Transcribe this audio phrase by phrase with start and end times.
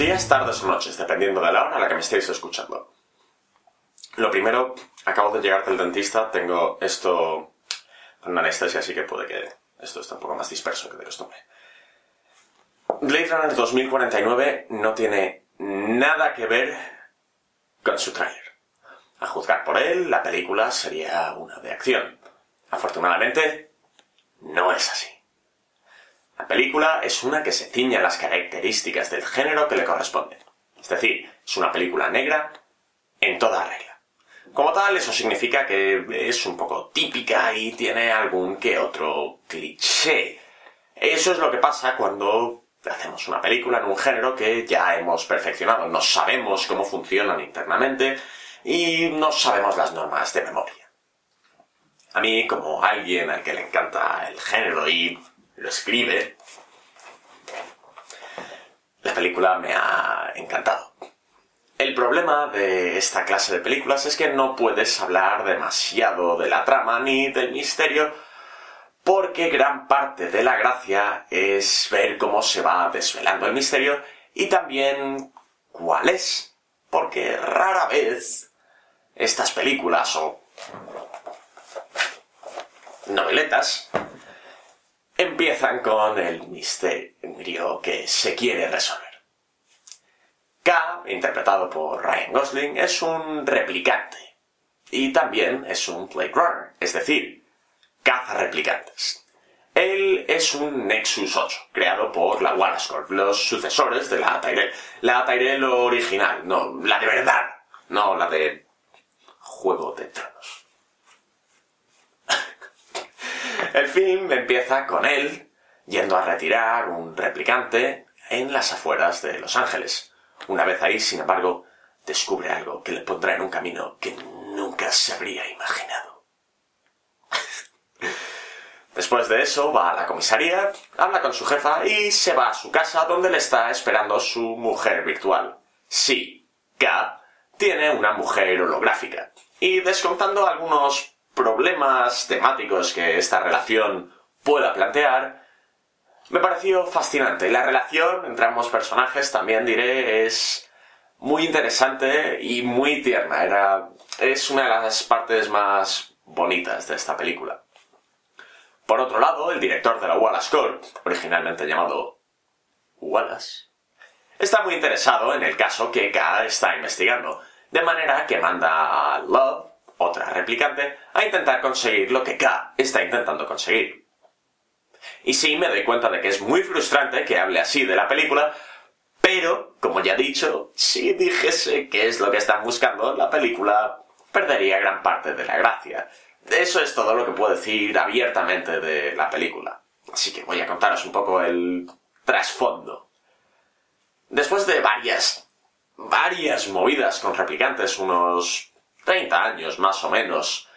[0.00, 2.90] días, tardes o noches, dependiendo de la hora a la que me estéis escuchando.
[4.16, 4.74] Lo primero,
[5.04, 7.52] acabo de llegar del dentista, tengo esto
[8.18, 9.46] con anestesia, así que puede que
[9.78, 11.36] esto esté un poco más disperso que de costumbre.
[13.02, 16.74] Blade Runner 2049 no tiene nada que ver
[17.82, 18.54] con su tráiler.
[19.18, 22.18] A juzgar por él, la película sería una de acción.
[22.70, 23.72] Afortunadamente,
[24.40, 25.08] no es así.
[26.40, 30.38] La película es una que se ciña a las características del género que le corresponden.
[30.80, 32.50] Es decir, es una película negra
[33.20, 34.00] en toda regla.
[34.54, 40.40] Como tal, eso significa que es un poco típica y tiene algún que otro cliché.
[40.94, 45.26] Eso es lo que pasa cuando hacemos una película en un género que ya hemos
[45.26, 45.88] perfeccionado.
[45.88, 48.18] No sabemos cómo funcionan internamente
[48.64, 50.90] y no sabemos las normas de memoria.
[52.14, 55.18] A mí, como alguien al que le encanta el género y
[55.60, 56.36] lo escribe,
[59.02, 60.94] la película me ha encantado.
[61.76, 66.64] El problema de esta clase de películas es que no puedes hablar demasiado de la
[66.64, 68.12] trama ni del misterio,
[69.04, 74.02] porque gran parte de la gracia es ver cómo se va desvelando el misterio
[74.34, 75.32] y también
[75.72, 76.54] cuál es,
[76.88, 78.50] porque rara vez
[79.14, 80.40] estas películas o
[83.06, 83.90] noveletas
[85.20, 89.22] empiezan con el misterio que se quiere resolver.
[90.62, 94.16] K, interpretado por Ryan Gosling, es un replicante
[94.90, 97.44] y también es un Runner, es decir,
[98.02, 99.26] caza replicantes.
[99.74, 104.72] Él es un Nexus 8, creado por la Wallace Corp, los sucesores de la Tyrell.
[105.02, 107.56] La Tyrell original, no, la de verdad,
[107.90, 108.66] no la de
[109.38, 110.59] Juego de Tronos.
[113.72, 115.50] El film empieza con él
[115.86, 120.12] yendo a retirar un replicante en las afueras de Los Ángeles.
[120.48, 121.64] Una vez ahí, sin embargo,
[122.06, 126.24] descubre algo que le pondrá en un camino que nunca se habría imaginado.
[128.94, 132.54] Después de eso, va a la comisaría, habla con su jefa y se va a
[132.54, 135.58] su casa donde le está esperando su mujer virtual.
[135.86, 137.20] Sí, K
[137.56, 139.32] tiene una mujer holográfica.
[139.60, 145.46] Y descontando algunos problemas temáticos que esta relación pueda plantear,
[146.30, 147.50] me pareció fascinante.
[147.50, 150.70] La relación entre ambos personajes, también diré, es
[151.18, 153.44] muy interesante y muy tierna.
[153.44, 157.62] Era, es una de las partes más bonitas de esta película.
[158.86, 162.18] Por otro lado, el director de la Wallace Corp, originalmente llamado
[162.96, 163.66] Wallace,
[164.38, 169.18] está muy interesado en el caso que K está investigando, de manera que manda a
[169.20, 169.69] Love
[170.00, 174.06] otra replicante, a intentar conseguir lo que K está intentando conseguir.
[175.24, 178.08] Y sí, me doy cuenta de que es muy frustrante que hable así de la
[178.08, 178.54] película,
[179.20, 184.02] pero, como ya he dicho, si dijese qué es lo que están buscando, la película
[184.32, 186.08] perdería gran parte de la gracia.
[186.48, 189.82] Eso es todo lo que puedo decir abiertamente de la película.
[190.10, 191.86] Así que voy a contaros un poco el
[192.24, 193.10] trasfondo.
[194.30, 195.46] Después de varias,
[195.96, 198.69] varias movidas con replicantes, unos
[199.04, 200.68] 30 años más o menos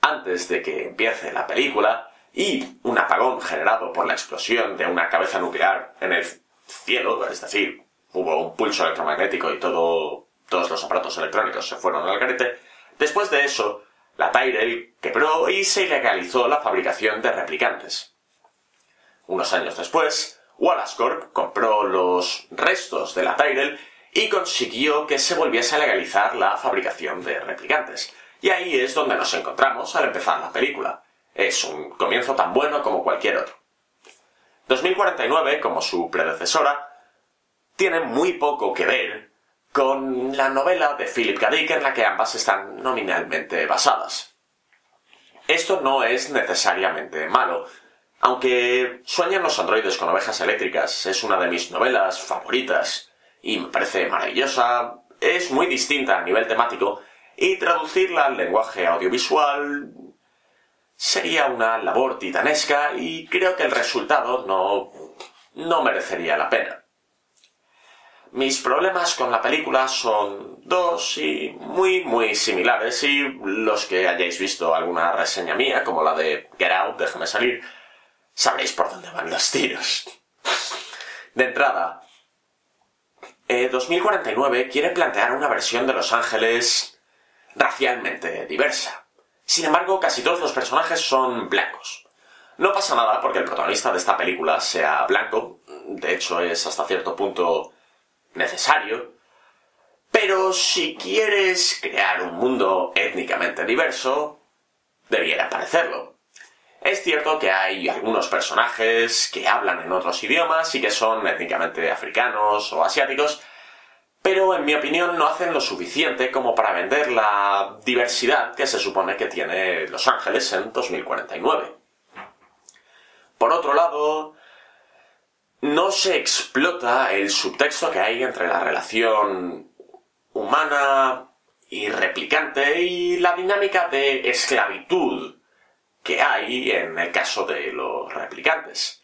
[0.00, 5.08] antes de que empiece la película, y un apagón generado por la explosión de una
[5.08, 6.24] cabeza nuclear en el
[6.66, 7.82] cielo, es decir,
[8.12, 12.58] hubo un pulso electromagnético y todo, todos los aparatos electrónicos se fueron al garete,
[12.98, 13.82] después de eso,
[14.16, 18.14] la Tyrell quebró y se ilegalizó la fabricación de replicantes.
[19.26, 23.78] Unos años después, Wallace Corp compró los restos de la Tyrell
[24.12, 28.14] y consiguió que se volviese a legalizar la fabricación de replicantes.
[28.40, 31.02] Y ahí es donde nos encontramos al empezar la película.
[31.34, 33.54] Es un comienzo tan bueno como cualquier otro.
[34.66, 36.88] 2049, como su predecesora,
[37.76, 39.30] tiene muy poco que ver
[39.72, 41.50] con la novela de Philip K.
[41.50, 44.34] Dick en la que ambas están nominalmente basadas.
[45.46, 47.66] Esto no es necesariamente malo,
[48.20, 53.09] aunque Sueñan los androides con ovejas eléctricas es una de mis novelas favoritas
[53.42, 57.02] y me parece maravillosa, es muy distinta a nivel temático
[57.36, 59.92] y traducirla al lenguaje audiovisual
[60.96, 64.92] sería una labor titanesca y creo que el resultado no,
[65.54, 66.84] no merecería la pena.
[68.32, 74.38] Mis problemas con la película son dos y muy muy similares y los que hayáis
[74.38, 77.62] visto alguna reseña mía, como la de Get Out, déjame salir,
[78.34, 80.04] sabréis por dónde van los tiros.
[81.34, 82.02] De entrada,
[83.70, 87.00] 2049 eh, quiere plantear una versión de Los Ángeles
[87.56, 89.06] racialmente diversa.
[89.44, 92.06] Sin embargo, casi todos los personajes son blancos.
[92.58, 96.84] No pasa nada porque el protagonista de esta película sea blanco, de hecho es hasta
[96.84, 97.72] cierto punto
[98.34, 99.14] necesario,
[100.10, 104.40] pero si quieres crear un mundo étnicamente diverso,
[105.08, 106.19] debiera parecerlo.
[106.80, 111.90] Es cierto que hay algunos personajes que hablan en otros idiomas y que son étnicamente
[111.90, 113.42] africanos o asiáticos,
[114.22, 118.78] pero en mi opinión no hacen lo suficiente como para vender la diversidad que se
[118.78, 121.76] supone que tiene Los Ángeles en 2049.
[123.36, 124.34] Por otro lado,
[125.60, 129.70] no se explota el subtexto que hay entre la relación
[130.32, 131.28] humana
[131.68, 135.39] y replicante y la dinámica de esclavitud
[136.02, 139.02] que hay en el caso de los replicantes.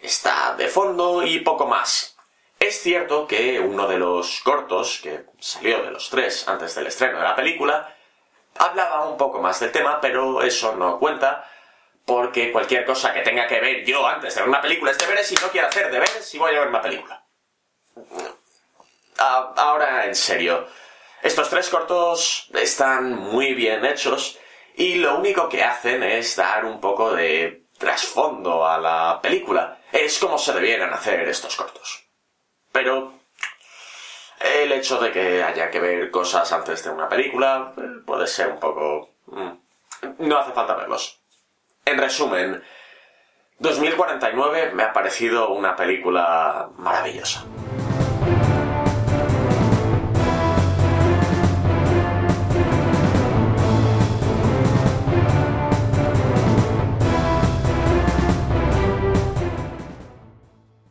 [0.00, 2.16] Está de fondo y poco más.
[2.58, 7.18] Es cierto que uno de los cortos, que salió de los tres antes del estreno
[7.18, 7.96] de la película,
[8.56, 11.48] hablaba un poco más del tema, pero eso no cuenta,
[12.04, 15.30] porque cualquier cosa que tenga que ver yo antes de ver una película es deberes
[15.32, 17.24] y no quiero hacer deberes si voy a ver una película.
[19.18, 20.66] Ah, ahora, en serio,
[21.22, 24.38] estos tres cortos están muy bien hechos
[24.76, 29.78] y lo único que hacen es dar un poco de trasfondo a la película.
[29.90, 32.04] Es como se debieran hacer estos cortos.
[32.70, 33.12] Pero
[34.40, 38.48] el hecho de que haya que ver cosas antes de una película eh, puede ser
[38.48, 39.10] un poco...
[39.26, 39.50] Mm,
[40.18, 41.20] no hace falta verlos.
[41.84, 42.62] En resumen,
[43.58, 47.44] 2049 me ha parecido una película maravillosa.